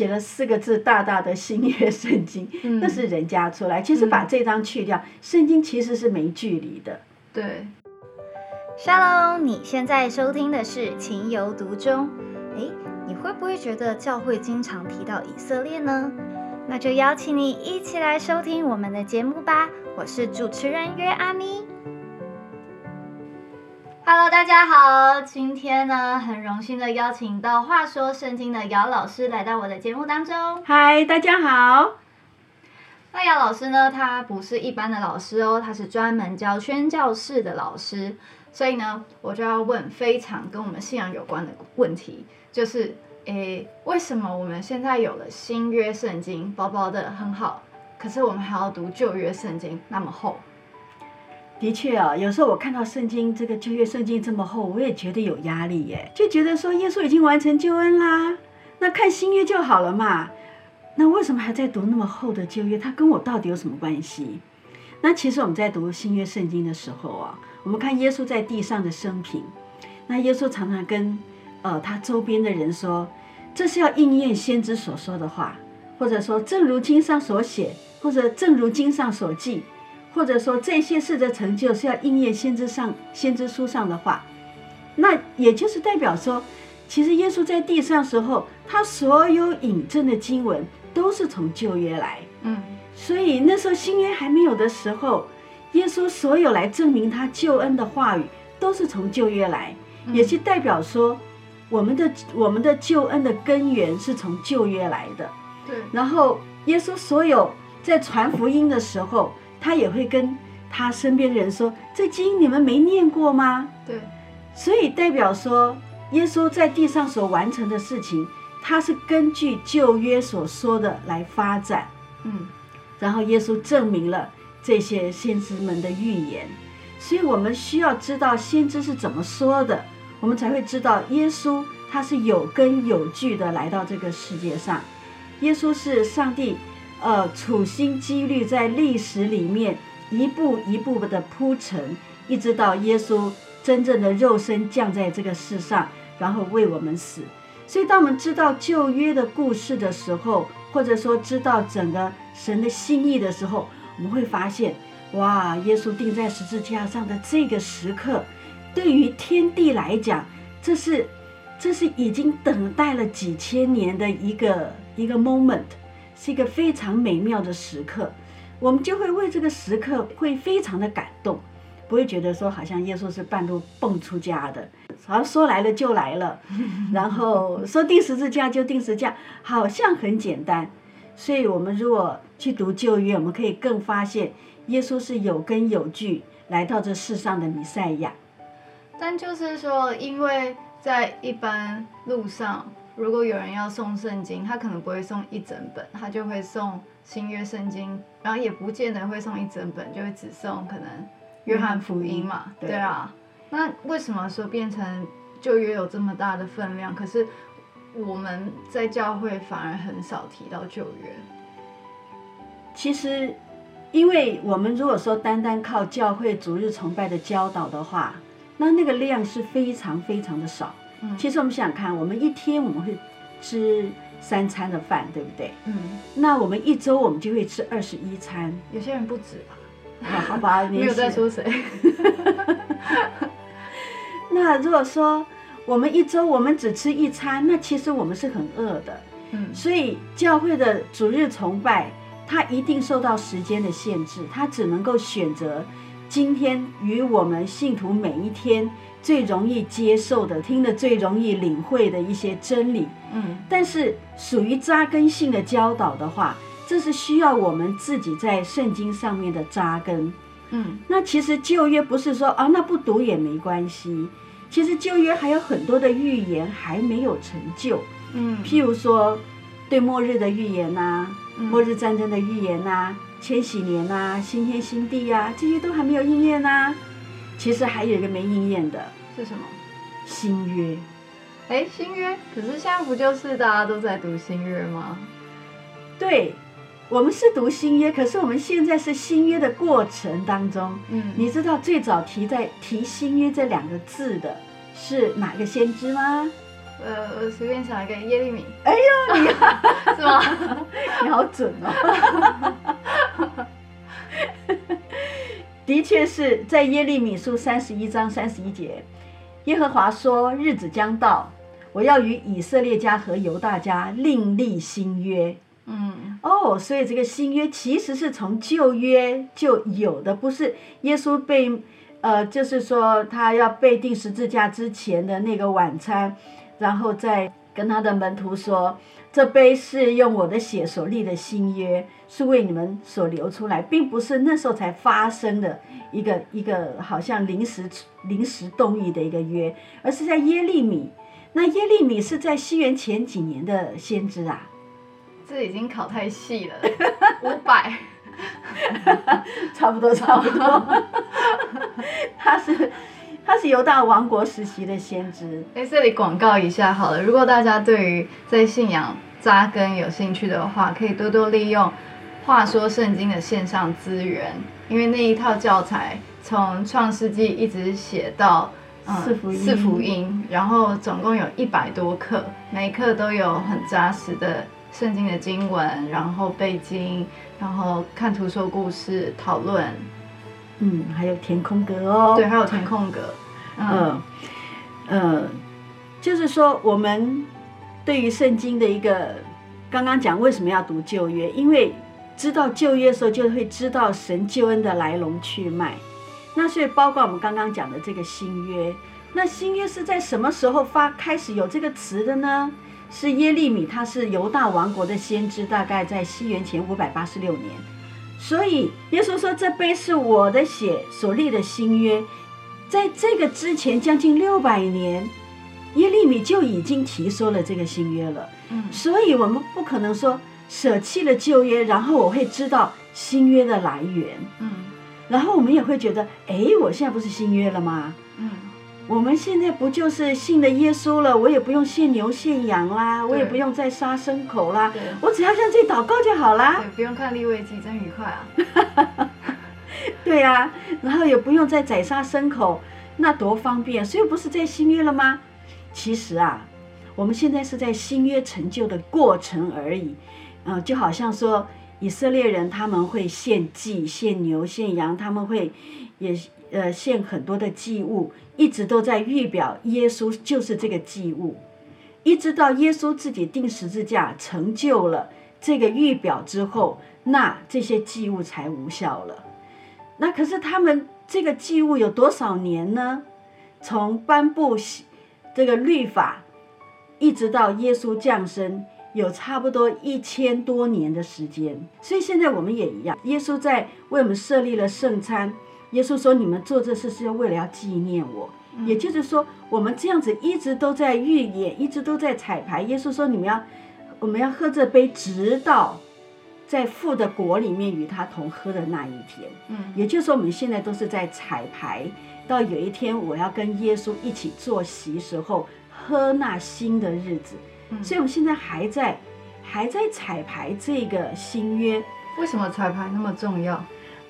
[0.00, 2.48] 写了四个字大大的新约圣经，
[2.80, 3.82] 那是人家出来。
[3.82, 7.00] 其实把这张去掉，圣经其实是没距离的。
[7.34, 7.66] 对。
[8.78, 12.08] Shalom，你现在收听的是情有独钟。
[12.56, 12.64] 哎，
[13.06, 16.10] 你会不会觉得教会经常提到以色列呢？
[16.66, 19.68] 那就邀请你一起来收听我们的节目吧。
[19.98, 21.62] 我是主持人约阿咪。
[24.12, 30.64] Hello，大家好，今天呢很荣幸的邀请到话说圣经的姚老师来到我的节目当中。
[30.64, 31.92] 嗨，大家好。
[33.12, 38.16] 那姚老师呢，他不是一般的老师哦，他是专门教宣教士的老师。
[38.50, 42.96] 所以呢，我就要问非常跟我们信仰有关的问题，就是，
[43.26, 47.62] 诶，为什么我们现在有了新约圣经，薄薄的很好，
[47.96, 50.36] 可是我们还要读旧约圣经那么厚？
[51.60, 58.38] 的确啊，有时候我看到圣经这个旧约圣经这么厚，我也觉得有压力耶，就觉得说耶稣已经完成救恩啦，
[58.78, 60.30] 那看新约就好了嘛，
[60.96, 62.78] 那为什么还在读那么厚的旧约？
[62.78, 64.40] 它跟我到底有什么关系？
[65.02, 67.38] 那其实我们在读新约圣经的时候啊。
[67.62, 69.44] 我们看耶稣在地上的生平，
[70.06, 71.18] 那耶稣常常跟
[71.60, 73.06] 呃他周边的人说，
[73.54, 75.58] 这是要应验先知所说的话，
[75.98, 79.62] 或者说正如经上所写，或者正如经上所记，
[80.14, 84.24] 或者说这些事的成就是要应验先知上先知书上的话。
[84.96, 86.42] 那也就是代表说，
[86.88, 92.62] 其实耶稣在地上时候，他所有引证的经文都是从旧约来，嗯，
[92.94, 95.26] 所以那时候新约还没有的时候。
[95.74, 98.24] 耶稣所有来证明他救恩的话语，
[98.58, 99.72] 都是从旧约来，
[100.12, 101.16] 也是代表说，
[101.68, 105.30] 我们的我们的救恩的根源是从旧约来的。
[105.64, 105.76] 对。
[105.92, 107.48] 然后耶稣所有
[107.84, 110.36] 在传福音的时候，他也会跟
[110.70, 114.00] 他身边的人说：“这经你们没念过吗？”对。
[114.54, 115.76] 所以代表说，
[116.12, 118.26] 耶稣在地上所完成的事情，
[118.62, 121.88] 他是根据旧约所说的来发展。
[122.24, 122.48] 嗯。
[122.98, 124.28] 然后耶稣证明了。
[124.62, 126.46] 这些先知们的预言，
[126.98, 129.82] 所以我们需要知道先知是怎么说的，
[130.20, 134.78] 我们才会知道耶稣他是有根有据的来到这个世界上。
[135.40, 136.58] 耶稣是上帝，
[137.02, 139.78] 呃，处心积虑在历史里面
[140.10, 141.96] 一步一步的铺陈，
[142.28, 143.30] 一直到耶稣
[143.62, 147.22] 真正的肉身降在这个世上，然后为我们死。
[147.66, 154.74] 所以，当我们知道旧约的故事的时候，或者说知道整个神的心意的时候，我们会发现，
[155.12, 155.56] 哇！
[155.58, 158.24] 耶稣钉在十字架上的这个时刻，
[158.74, 160.24] 对于天地来讲，
[160.60, 161.06] 这是
[161.58, 165.62] 这是已经等待了几千年的一个一个 moment，
[166.20, 168.12] 是一个非常美妙的时刻。
[168.58, 171.40] 我们就会为这个时刻会非常的感动，
[171.88, 174.68] 不会觉得说好像耶稣是半路蹦出家的，
[175.06, 176.38] 好像说来了就来了，
[176.92, 180.70] 然后说钉十字架就钉十字架，好像很简单。
[181.16, 184.32] 所以，我们如果去读旧约，我们可以更发现
[184.66, 188.12] 耶稣是有根有据来到这世上的弥赛亚。
[188.98, 200.86] 但就是说，因为在一般路上，如果有人要送圣经，他可能不会送一整本，他就会送新约圣经，然后也不见得会送一整本，就会只送可能
[201.44, 202.52] 约翰福音嘛。
[202.60, 203.12] 对啊。
[203.48, 205.06] 那为什么说变成
[205.40, 206.94] 旧约有这么大的分量？
[206.94, 207.26] 可是。
[207.92, 211.10] 我们在教会反而很少提到旧约。
[212.72, 213.34] 其实，
[213.90, 218.14] 因为我们如果说单单靠教会逐日崇拜的教导的话，
[218.58, 220.72] 那那个量是非常非常的少。
[221.02, 222.96] 嗯，其实我们想想看，我们一天我们会
[223.40, 223.88] 吃
[224.20, 225.52] 三餐的饭，对不对？
[225.66, 225.74] 嗯，
[226.14, 228.52] 那我们一周我们就会吃二十一餐。
[228.72, 230.20] 有些人不止吧？
[230.28, 231.44] 好吧， 没有在说谁。
[234.32, 235.26] 那如果说。
[235.66, 239.00] 我们一周我们只吃一餐，那其实我们是很饿的。
[239.30, 241.92] 嗯，所以教会的主日崇拜，
[242.26, 245.64] 它一定受到时间的限制，它只能够选择
[246.08, 248.68] 今天与我们信徒每一天
[249.02, 252.86] 最容易接受的、听得最容易领会的一些真理。
[253.12, 256.36] 嗯，但是属于扎根性的教导的话，
[256.66, 260.12] 这是需要我们自己在圣经上面的扎根。
[260.50, 264.08] 嗯，那其实旧约不是说啊，那不读也没关系。
[264.50, 267.78] 其实旧约还有很多的预言还没有成就，
[268.14, 269.16] 嗯，譬如说
[269.68, 271.06] 对末日的预言呐，
[271.38, 276.74] 末日战争的预言呐，千禧年呐，新天新地呀，这些都还没有应验呐。
[277.40, 278.78] 其实还有一个没应验的
[279.16, 279.40] 是什么？
[280.04, 280.76] 新约。
[281.48, 284.98] 哎，新约，可是现在不就是大家都在读新约吗？
[285.98, 286.34] 对，
[286.90, 290.78] 我们是读新约，可是我们现在是新约的过程当中。
[290.90, 294.36] 嗯，你知道最早提在提新约这两个字的？
[294.76, 296.30] 是哪个先知吗？
[296.84, 298.44] 呃，我随便想一个耶利米。
[298.64, 299.28] 哎呦，你
[299.96, 300.22] 是吗？
[301.02, 303.46] 你好准哦！
[305.70, 308.82] 的确是在耶利米书三十一章三十一节，
[309.44, 311.30] 耶和华说：“日子将到，
[311.72, 315.36] 我要与以色列家和犹大家另立新约。”
[315.66, 321.62] 嗯，哦，所以这个新约其实是从旧约就有的，不是耶稣被
[322.00, 326.16] 呃，就是说他要被钉十字架之前的那个晚餐，
[326.58, 328.76] 然后再跟他的门徒说。
[329.12, 335.60] 这杯是用我的血所立的新约，是为你们所流出来，并不是那时候才发生的
[335.90, 337.68] 一个一个好像临时
[338.04, 340.92] 临时动议的一个约，而是在耶利米。
[341.32, 344.48] 那耶利米是在西元前几年的先知啊？
[345.28, 346.54] 这已经考太细了，
[347.22, 347.72] 五百，
[349.54, 350.84] 差不多差不多，
[352.16, 352.70] 他是。
[353.24, 355.44] 他是犹大王国时期的先知。
[355.54, 361.64] 哎，这里广告一下好了，如果大家对于在信仰扎根有兴趣的话，可以多多利用
[362.26, 364.34] 《话说圣经》的线上资源，
[364.68, 368.50] 因为那一套教材从创世纪一直写到
[369.04, 377.06] 四福音，四福音，然后总共有一百多课，每一课都有很扎实的圣经的经文，然后背经，
[377.38, 379.72] 然后看图说故事，讨论。
[380.60, 382.14] 嗯，还有填空格哦。
[382.16, 383.14] 对，还有填空格。
[383.58, 384.00] 嗯，
[384.86, 385.22] 呃，
[386.00, 387.26] 就是说，我们
[387.84, 389.16] 对于圣经的一个，
[389.70, 391.74] 刚刚讲为什么要读旧约，因为
[392.16, 395.74] 知道旧约的时候，就会知道神救恩的来龙去脉。
[396.34, 398.74] 那所以，包括我们刚刚讲的这个新约，
[399.14, 402.50] 那新约是在什么时候发开始有这个词的呢？
[402.90, 407.46] 是耶利米，他是犹大王国的先知，大概在西元前五百八十六年。
[408.20, 412.04] 所以耶稣说：“这杯是我的血所立的新约。”
[412.68, 415.08] 在这个之前将近六百年，
[415.74, 418.28] 耶利米就已经提说了这个新约了。
[418.50, 424.18] 嗯，所以我们不可能说舍弃了旧约，然后我会知道新约的来源。
[424.38, 424.50] 嗯，
[425.08, 427.94] 然后我们也会觉得，哎，我现在不是新约了吗？
[428.90, 431.16] 我们现在不就是信了耶稣了？
[431.16, 436.56] 我也不用献牛献羊啦，我也不用再杀牲口啦，我只要向自己祷告就好啦。
[436.56, 439.08] 对，不用看立位记，真愉快啊。
[440.04, 440.52] 对呀，
[440.82, 442.60] 然后也不用再宰杀牲口，
[442.96, 443.84] 那多方便。
[443.84, 445.20] 所以不是在新约了吗？
[445.72, 446.44] 其实啊，
[446.96, 449.94] 我们现在是在新约成就的过程而已。
[450.46, 451.46] 嗯，就好像说
[451.78, 455.52] 以色列人他们会献祭、献牛、献羊，他们会
[455.98, 456.18] 也。
[456.52, 461.36] 呃，献很多的祭物，一直都在预表耶稣就是这个祭物，
[462.04, 465.10] 一直到耶稣自己钉十字架成就了
[465.42, 469.26] 这个预表之后，那这些祭物才无效了。
[469.98, 473.02] 那可是他们这个祭物有多少年呢？
[473.60, 474.56] 从颁布
[475.36, 476.22] 这个律法，
[476.98, 478.64] 一直到耶稣降生，
[478.94, 481.68] 有差不多一千多年的时间。
[481.82, 485.34] 所以现在我们也一样，耶稣在为我们设立了圣餐。
[485.70, 488.28] 耶稣说：“你们做这事是要为了要纪念我。”
[488.66, 492.60] 也就是说，我们这样子一直都在预演，一直都在彩排。
[492.62, 493.40] 耶稣说：“你们要，
[494.00, 495.78] 我们要喝这杯，直到
[496.48, 501.86] 在父的国里面与他同喝的那一天。”嗯，也就是说，我们现在都是在彩排，
[502.26, 507.36] 到有一天我要跟耶稣一起坐席时候喝那新的日子。
[507.84, 508.98] 所以，我们现在还在
[509.44, 511.80] 还在彩排这个新约。
[512.18, 513.64] 为什么彩排那么重要？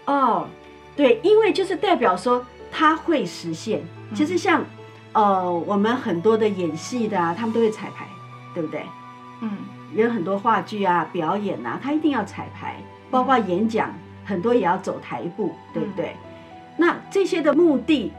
[0.07, 0.49] 哦。
[0.97, 3.83] 对，因为就是代表说它会实现。
[4.13, 4.65] 其实像，
[5.13, 8.09] 呃，我们很多的演戏的啊，他们都会彩排，
[8.53, 8.85] 对不对？
[9.41, 9.51] 嗯，
[9.95, 13.95] 有很多话剧啊、表演啊，他一定要彩排，包括演讲，
[14.25, 16.17] 很多也要走台步，对不对？
[16.77, 18.13] 那这些的目的，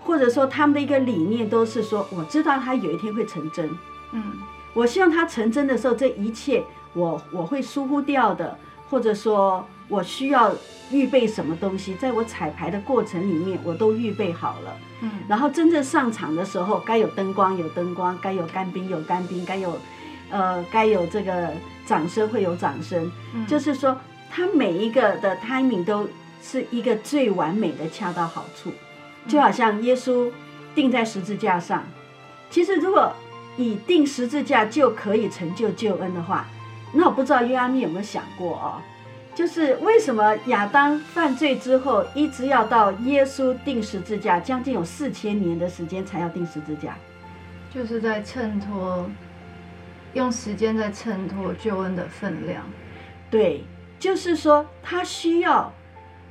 [0.00, 3.70] 或者说他们的一个理念，都是说，我知道他有一天会成真。
[4.12, 4.32] 嗯，
[4.74, 8.58] 我希望他成真的时候，这一切我我会疏忽掉的，
[8.90, 9.64] 或者说。
[9.88, 10.52] 我需要
[10.90, 14.76] 预备什么东西，在我彩排的过程里面，我都预备好了。
[15.00, 19.78] 嗯，然后真正上场的时候，该有灯光有灯光，该有干冰有干冰，该有，
[20.30, 21.50] 呃，该有这个
[21.84, 23.10] 掌声会有掌声。
[23.34, 23.96] 嗯，就是说，
[24.30, 26.08] 他每一个的 timing 都
[26.42, 28.72] 是一个最完美的恰到好处，
[29.28, 30.30] 就好像耶稣
[30.74, 31.84] 钉在十字架上。
[32.48, 33.12] 其实，如果
[33.56, 36.46] 以钉十字架就可以成就救恩的话，
[36.92, 38.80] 那我不知道约阿密有没有想过哦。
[39.36, 46.96] 就是为什么亚当犯罪之后，一直要到耶稣定十字架，将近有四千年的时间才要定十字架，
[47.70, 49.06] 就是在衬托，
[50.14, 52.64] 用时间在衬托救恩的分量。
[53.30, 53.62] 对，
[53.98, 55.70] 就是说他需要，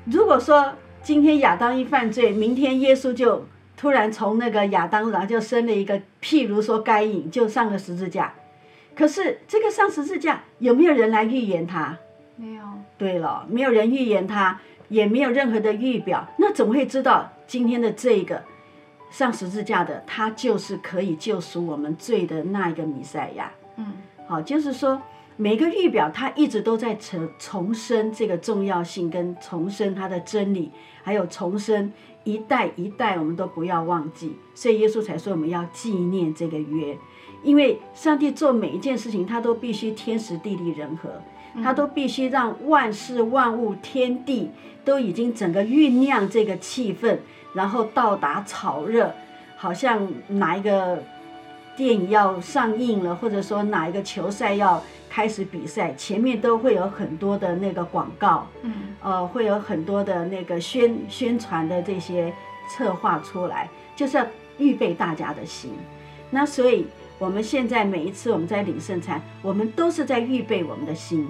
[0.06, 3.46] 如果说今天亚当一犯罪，明天耶稣就
[3.78, 8.34] 突然从那个亚当然后就生了一个，譬如说该隐就上了十字架。
[8.96, 12.00] 可是这个上十字架有没有人来预言他？
[12.36, 12.64] 没有。
[12.98, 18.44] 对了，没有人预言他，也没有任何的预表，那怎么会知道今天的这个
[19.10, 23.52] 上十字架的他就是可以救赎我们罪的那一个弥赛亚？
[23.78, 23.94] 嗯，
[24.28, 25.02] 好，就是说
[25.38, 30.72] 每个预表他一直都在重重申这个重要性，跟重申他的真理，
[31.04, 31.92] 还有重申
[32.24, 36.98] 一代一代我们都不要忘记，所以耶稣才说我们要纪念这个约。
[37.44, 41.22] 因为上帝做每一件事情，他都必须天时地利人和，
[41.64, 44.52] 他都必须让万事万物、天地
[44.84, 47.18] 都已经整个酝酿这个气氛，
[47.54, 49.14] 然后到达炒热，
[49.56, 51.02] 好像哪一个
[51.78, 62.34] 电影要上映了，或者说哪一个球赛要开始比赛，前面都会有很多的那个广告，嗯，呃，会有很多的那个宣宣传的这些
[62.70, 64.26] 策划出来，就是要
[64.58, 65.72] 预备大家的心，
[66.30, 66.86] 那所以。
[67.18, 71.26] 我们现在每一次我们在领圣餐，我们都是在预备我们的心，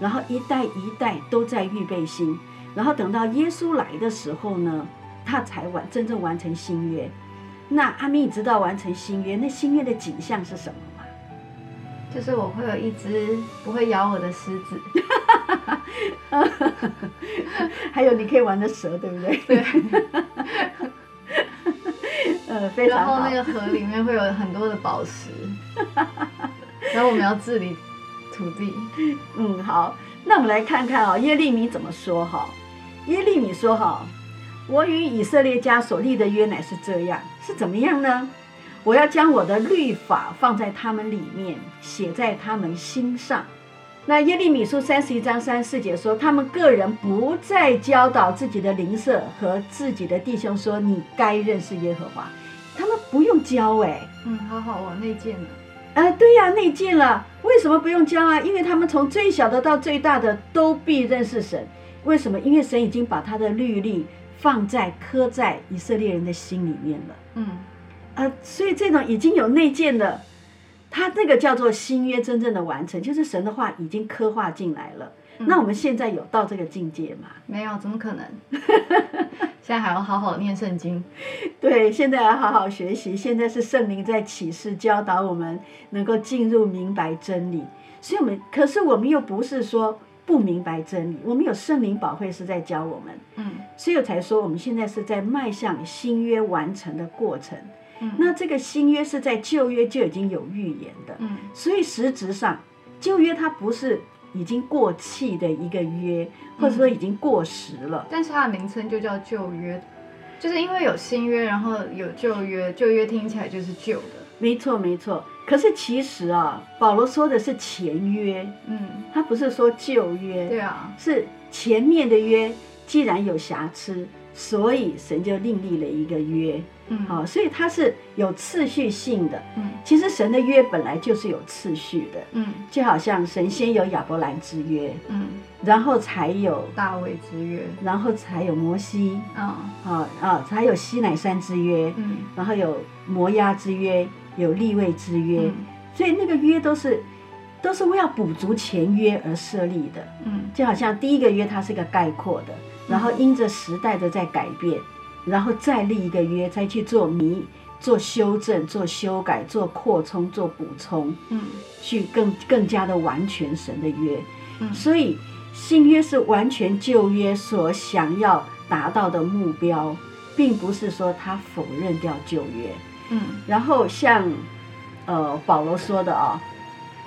[0.00, 2.38] 然后一代一代都在预备心，
[2.74, 4.86] 然后等到耶稣来的时候呢，
[5.24, 7.10] 他才完真正完成新约。
[7.68, 11.04] 那阿咪，你知道完成新约那新约的景象是什么吗？
[12.14, 14.80] 就是我会有一只不会咬我的狮子，
[17.92, 19.36] 还有你可以玩的蛇，对不对？
[19.46, 19.64] 对。
[22.48, 25.30] 呃，非常然后那个河里面会有很多的宝石，
[26.94, 27.76] 然后我们要治理
[28.36, 28.74] 土地。
[29.36, 32.48] 嗯，好，那我们来看看啊，耶利米怎么说哈？
[33.06, 34.04] 耶利米说哈，
[34.68, 38.28] 我与以色列家所立的约乃是这样，是怎么样呢？
[38.84, 43.44] 我要将我的律法放在他们里面，写在他们心上。
[44.08, 52.28] 那耶利米书三十一章三四节说，他们个人不再教导自己的邻舍和自己的弟兄说，你该认识耶和华。
[52.76, 55.48] 他们不用教哎，嗯，好好哦，内建了。
[55.96, 57.26] 啊，对呀，内建了。
[57.42, 58.38] 为什么不用教啊？
[58.40, 61.66] 因为他们从最小的到最大的都必认识神。
[62.04, 62.38] 为什么？
[62.38, 64.04] 因为神已经把他的律例
[64.36, 67.14] 放在刻在以色列人的心里面了。
[67.36, 67.48] 嗯，
[68.14, 70.20] 啊，所以这种已经有内建的。
[70.90, 75.12] 他这个叫做新约真正的完成，就是神的话已经刻画进来了。
[75.38, 77.28] 那我们现在有到这个境界吗？
[77.46, 78.24] 没有，怎么可能？
[79.62, 81.02] 现在还要好好念圣经。
[81.60, 83.16] 对，现在要好好学习。
[83.16, 85.58] 现在是圣灵在启示教导我们，
[85.90, 87.64] 能够进入明白真理。
[88.00, 93.18] 所以，我们可是我们又不是说不明白真理，我们有圣灵宝会是在教我们。
[93.34, 97.58] 嗯，所以我才说我们现在是在迈向新约完成的过程。
[98.18, 102.60] 那这个新约是在旧约就已经有预言的，嗯，所以实质上
[103.00, 104.02] 旧约它不是
[104.32, 106.28] 已经过气的一个约，
[106.58, 109.82] 或者说已经过时了，但是它的名称就叫旧约，
[110.38, 115.24] 就是因为有新约，然后有旧约，旧约听起来就是旧的，没错没错。
[115.46, 118.78] 可是其实啊，保罗说的是前约，嗯，
[119.12, 122.52] 他不是说旧约，对啊，是前面的约
[122.86, 124.06] 既然有瑕疵。
[124.38, 135.26] 所以神就另立了一个约，嗯，好，所以它是有次序性的，嗯，其实神的约本来就是有次序的，嗯，就好像神先有亚伯兰之约，嗯，
[135.62, 145.50] 然后才有大卫之约，然后才有摩西，啊，啊啊，才有西乃山之约，嗯，然后有摩押之约，有立位之约，
[145.94, 147.02] 所以那个约都是
[147.60, 152.54] 都是为要补足前约而设立的，嗯，就好像第一个约它是个概括的。
[152.88, 154.78] 然后因着时代的在改变，
[155.26, 157.44] 然后再立一个约，再去做弥、
[157.80, 161.42] 做修正、做修改、做扩充、做补充，嗯，
[161.82, 164.18] 去更更加的完全神的约。
[164.60, 165.18] 嗯，所以
[165.52, 169.94] 新约是完全旧约所想要达到的目标，
[170.36, 172.70] 并不是说他否认掉旧约。
[173.10, 174.32] 嗯，然后像
[175.06, 176.40] 呃保罗说的啊，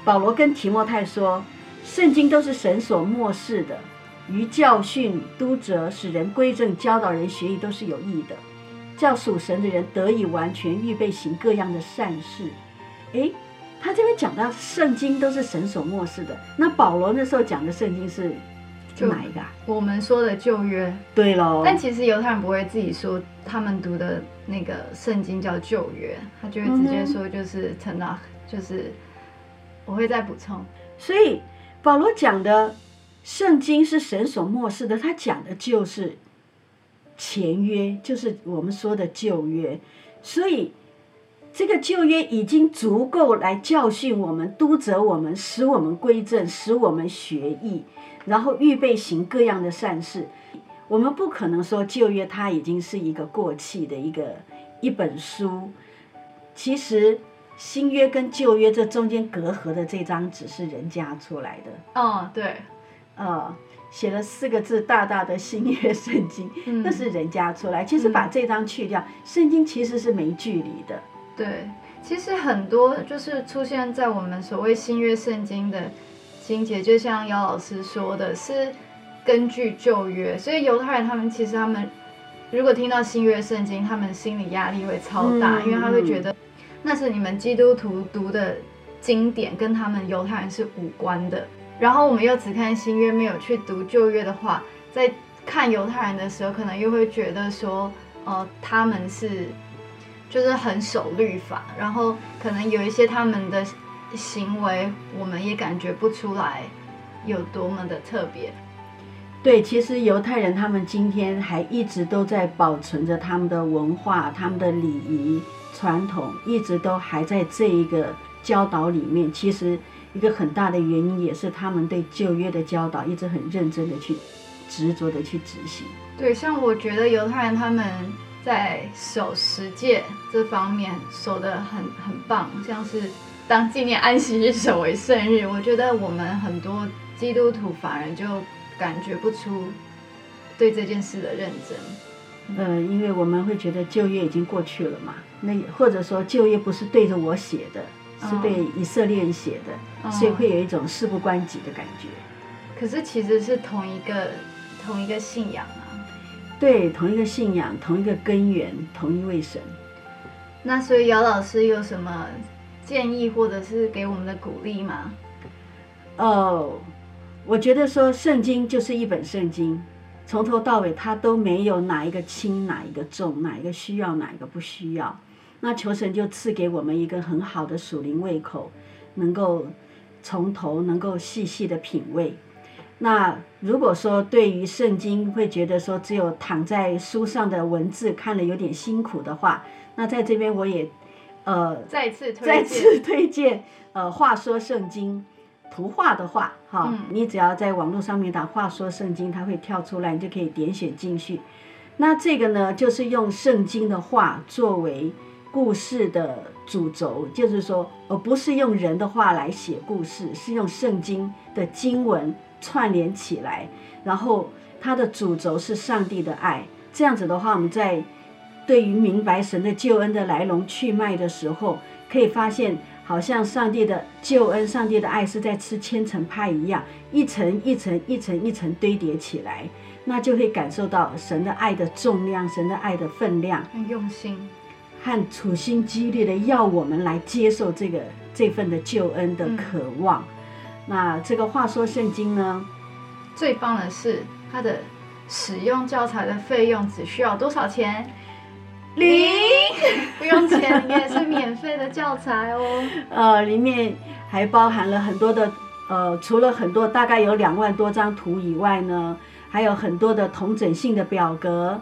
[0.04, 1.44] 保罗跟提摩太说，
[1.84, 3.80] 圣经都是神所漠视的。
[4.32, 8.36] 于教训、督责、使人归正、教导人学艺都是有益的，
[8.98, 12.50] 叫属神的人得以完全预备行各样的善事。
[13.14, 13.34] 诶，
[13.82, 18.32] 他这边讲到圣经都是神所漠视的，那保罗那时候讲的圣经是
[19.08, 19.42] 哪一个？
[19.66, 20.94] 我们说的旧约。
[21.16, 21.64] 对喽。
[21.66, 28.94] 但其实犹太人不会自己说他们读的那个圣经叫旧约，他就会直接说就是成了，就是
[29.86, 30.64] 我会再补充。
[30.98, 31.42] 所以
[31.82, 32.76] 保罗讲的。
[33.24, 36.18] 圣经是神所漠视的，他讲的就是
[37.18, 39.80] 前约，就是我们说的旧约，
[40.22, 40.74] 所以
[41.54, 47.84] 这个旧约已经足够来教训我们、督责我们、使我们归正、使我们学艺，
[48.26, 50.28] 然后预备行各样的善事。
[50.88, 54.38] 我们不可能说旧约它已经是一个过气的一个
[54.82, 55.70] 一本书。
[56.56, 57.20] 其实
[57.58, 62.02] 新约跟旧约这中间隔阂的这张纸是人家出来的。
[62.02, 62.56] 哦，对，
[63.20, 63.54] 呃，
[63.92, 66.50] 写了四个字大大的新约圣经，
[66.84, 67.84] 那是人家出来。
[67.84, 71.00] 其实把这张去掉，圣经其实是没距离的。
[71.36, 71.70] 对，
[72.02, 75.92] 其实很多就是出现在我们所谓新约圣经的
[76.42, 78.74] 情节，就像姚老师说的，是
[79.26, 81.90] 根据旧约，所以犹太人他们其实他们
[82.52, 86.34] 如果听到新约圣经，他们心理压力会超大，因为他会觉得。
[86.82, 88.56] 那是你们基督徒读的
[89.02, 91.46] 经典，跟他们犹太人是无关的。
[91.80, 95.12] 然后我们又只看新约，没有去读旧约的话，在
[95.46, 97.92] 看犹太人的时候，可能又会觉得说，
[98.26, 99.48] 呃，他们是
[100.30, 103.66] 就是很守律法，然后可能有一些他们的
[104.14, 106.64] 行为，我们也感觉不出来
[107.26, 108.54] 有多么的特别。
[109.42, 115.42] 对，其实犹太人他们今天还一直都在保存着他们的文化、他们的礼仪。
[115.72, 119.80] 传统一直都还在这一个教导里面，其实
[120.14, 124.16] 一个很大的原因也是他们对旧约的教导一直很认真的去
[124.70, 125.86] 执着的去执行。
[126.18, 127.86] 对，像我觉得犹太人他们
[128.44, 133.04] 在守十诫这方面守的很很棒，像是
[133.48, 136.88] 当纪念安息日 守为圣日，我觉得我们很多
[137.18, 138.26] 基督徒反而就
[138.78, 139.66] 感觉不出
[140.58, 142.58] 对这件事的认真。
[142.58, 145.14] 呃，因为我们会觉得旧约已经过去了嘛。
[145.42, 147.86] 那或者说旧约不是对着我写的，
[148.22, 152.08] 是被以色列人写的，所以会有一种事不关己的感觉。
[152.80, 154.32] 可是其实是同一个
[154.86, 155.88] 同一个信仰啊。
[156.60, 159.62] 对，同一个信仰，同一个根源，同一位神。
[160.64, 162.28] 那所以姚老师有什么
[162.86, 165.12] 建议或者是给我们的鼓励吗？
[166.18, 166.74] 哦，
[167.46, 169.82] 我觉得说圣经就是一本圣经。
[170.26, 175.18] 从头到尾，它都没有哪一个轻，哪一个重，哪一个需要，哪一个不需要。
[175.62, 178.72] 那求神就赐给我们一个很好的属灵胃口，
[179.16, 179.68] 能够
[180.22, 182.36] 从头能够细细的品味。
[183.00, 189.64] 那如果说对于圣经会觉得说只有躺在书上的文字看了有点辛苦的话，
[189.96, 190.90] 那在这边我也
[191.44, 195.26] 呃再次再次推荐呃话说圣经。
[195.72, 201.40] 图画的话，哈，你只要在网络上面打“话说圣经”，它会跳出来，你就可以点选进去。
[201.98, 205.12] 那这个呢，就是用圣经的话作为
[205.52, 213.68] 故事的主轴，就是说，而不是用人的话来写故事，是用圣经的经文串联起来，
[214.04, 216.64] 然后它的主轴是上帝的爱。
[216.94, 218.04] 这样子的话，我们在
[218.66, 221.80] 对于明白神的救恩的来龙去脉的时候，
[222.12, 222.78] 可以发现。
[223.10, 229.68] 好像上帝的救恩、上帝的爱是在吃千层派一样，一层一层、一层一层堆叠起来，
[230.06, 234.38] 那就会感受到神的爱的重量、神的爱的分量，很用心，
[235.04, 238.00] 和处心积虑的要我们来接受这个
[238.34, 240.24] 这份的救恩的渴望。
[240.86, 242.66] 那这个话说圣经呢，
[243.36, 244.78] 最棒的是它的
[245.28, 248.12] 使用教材的费用只需要多少钱？
[248.96, 249.30] 零，
[250.18, 252.84] 不用钱，也是免费的教材哦。
[253.12, 253.96] 呃，里面
[254.30, 255.50] 还包含了很多的，
[255.88, 259.16] 呃，除了很多大概有两万多张图以外呢，
[259.50, 261.80] 还有很多的同整性的表格，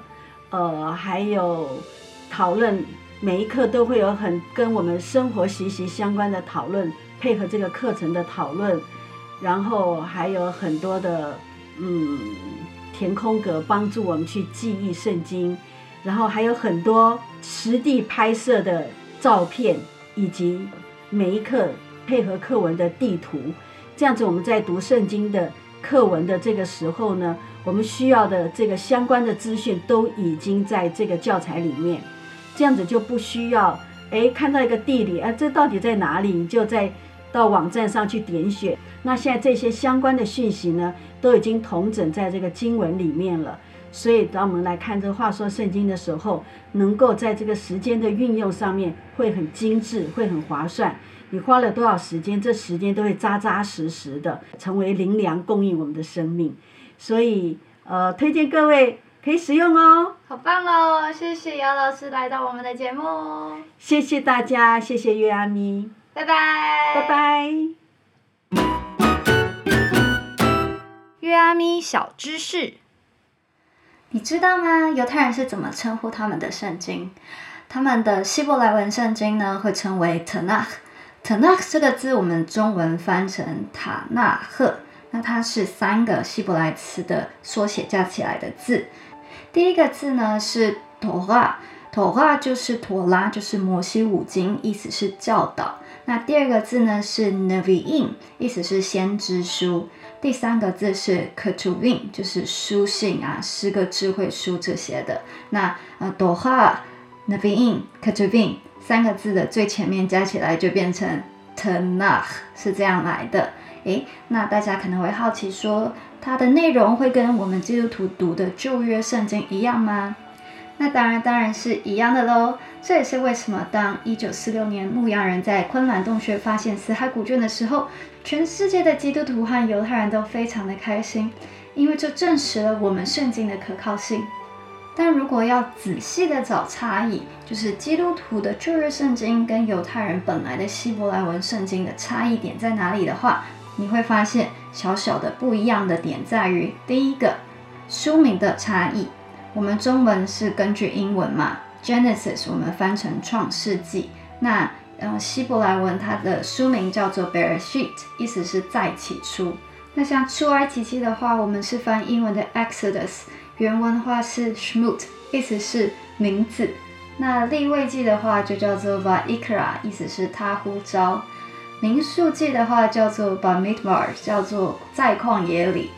[0.49, 1.69] 呃，还有
[2.29, 2.85] 讨论，
[3.19, 8.79] 每一课都会有很跟我们生活息息相关的讨论，配合这个课程的讨论，
[9.41, 11.37] 然后还有很多的，
[11.79, 12.19] 嗯，
[12.93, 15.57] 填空格帮助我们去记忆圣经。
[16.03, 18.85] 然后还有很多实地拍摄的
[19.19, 19.77] 照片，
[20.15, 20.65] 以及
[21.09, 21.67] 每一课
[22.05, 23.39] 配合课文的地图，
[23.97, 25.51] 这样子我们在读圣经的
[25.81, 32.01] 课文的这个时候呢，我们需要的这个相关的资讯都已经在这个教材里面，
[32.57, 36.29] 这样子就不需要哎看到一个地理啊，这到底在哪里？
[36.29, 36.91] 你就在
[37.31, 38.75] 到网站上去点选。
[39.03, 40.91] 那现在这些相关的讯息呢，
[41.21, 43.59] 都已经同整在这个经文里面了。
[43.91, 50.95] 所以，当我们来看这个话说圣经的时候，能够在这个时间的运用上面会很精致，会很划算。
[51.29, 56.55] 你花了多少时间，这时间都会扎扎实实的成为灵粮，供应我们的生命。
[56.97, 60.13] 所以，呃，推荐各位可以使用哦。
[60.29, 61.11] 好棒哦！
[61.11, 63.57] 谢谢姚老师来到我们的节目。
[63.77, 67.51] 谢谢大家，谢谢月阿咪，拜拜，拜拜。
[71.19, 72.75] 月阿咪小知识。
[74.11, 74.91] 你知道吗？
[74.95, 77.11] 犹太人是怎么称呼他们的圣经？
[77.67, 80.75] 他们的希伯来文圣经呢，会称为 Tanakh。
[81.21, 84.79] Tanakh 这个字我们中文翻成塔纳赫，
[85.11, 88.85] 那它是三个希伯来词的缩写加起来的字。
[89.51, 91.53] 第一个字呢是 Torah，
[91.91, 95.79] 妥话就是妥拉，就是摩西五经，意思是教导。
[96.05, 99.89] 那第二个字呢是 Nevi'im，意思是先知书。
[100.21, 105.21] 第三个字是 Ketuvim，就是书信啊、诗歌、智慧书这些的。
[105.49, 106.81] 那呃，朵哈、
[107.27, 111.21] Nevi'im、Ketuvim 三个字的最前面加起来就变成
[111.57, 112.23] Tanakh，
[112.55, 113.51] 是这样来的。
[113.83, 120.15] 诶，那大家可能会好奇说，它的内容会跟我们基督徒读的旧约圣经一样吗？
[120.79, 122.57] 那当然，当然是一样的喽。
[122.81, 127.87] 这也是为什么，当一九四六年牧羊人在昆兰洞穴发现死海古卷的时候，
[128.23, 131.31] 全世界的基督徒和犹太人都非常的开心，
[131.73, 134.23] 因为这证实了我们圣经的可靠性。
[134.95, 143.45] 但如果要仔细的找差异，就是基督徒的旧约圣经跟犹太人本来的希伯来文圣经的差异点在哪里的话，
[143.77, 147.37] 你会发现小小的不一样的点在于，第一个
[147.87, 149.07] 书名的差异。
[149.53, 154.09] 我们中文是根据英文嘛，Genesis 我们翻成创世纪。
[154.39, 159.55] 那呃希伯来文它的书名叫做 Bereshit，意思是在起初。
[159.93, 163.21] 那像出埃及记的话，我们是翻英文的 Exodus，
[163.57, 166.69] 原文的话是 Shmut，意思是名字。
[167.17, 171.23] 那立位记的话就叫做 Vaikra，意思是他呼召。
[171.79, 175.91] 民数记的话叫做 Bamidbar，叫做在旷野里。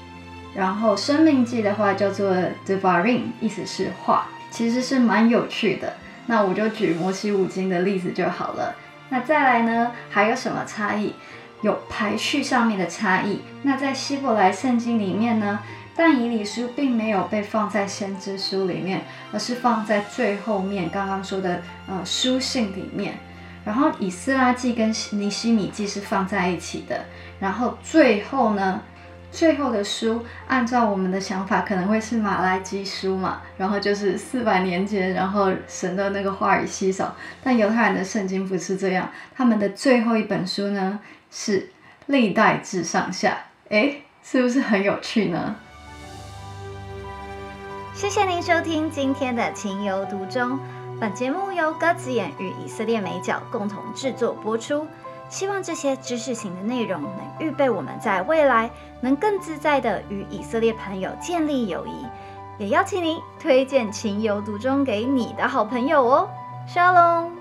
[0.55, 2.35] 然后生命记的话叫做
[2.67, 5.93] Devarim，意思是画，其实是蛮有趣的。
[6.25, 8.75] 那我就举摩西五经的例子就好了。
[9.09, 11.13] 那再来呢，还有什么差异？
[11.61, 13.41] 有排序上面的差异。
[13.63, 15.59] 那在希伯来圣经里面呢，
[15.95, 20.89] 但以理书并没有被放在先知书里面，而是放在最后面。
[20.89, 23.17] 刚刚说的呃书信里面，
[23.69, 27.05] 然后以斯拉记跟尼希米记是放在一起的。
[27.39, 28.81] 然后最后呢？
[29.31, 37.15] 最后的书，按照我们的想法，可能会是马拉基书嘛，然后就是四百年前，然后神的那个话语稀少。
[37.43, 41.69] 但犹太人的圣经不是这样，他们的最后一本书呢是
[42.07, 43.37] 历代至上下，
[43.69, 45.55] 诶，是不是很有趣呢？
[47.93, 50.57] 谢谢您收听今天的情有独钟，
[50.99, 54.85] 本节目由鸽子眼与以色列美角共同制作播出。
[55.29, 62.05] 希望这些知识型的内容能预备我们在未来能更自在的与以色列朋友建立友谊，
[62.57, 66.29] 也邀请您推荐《情有独钟》给你的好朋友哦。
[66.67, 67.38] Shalom。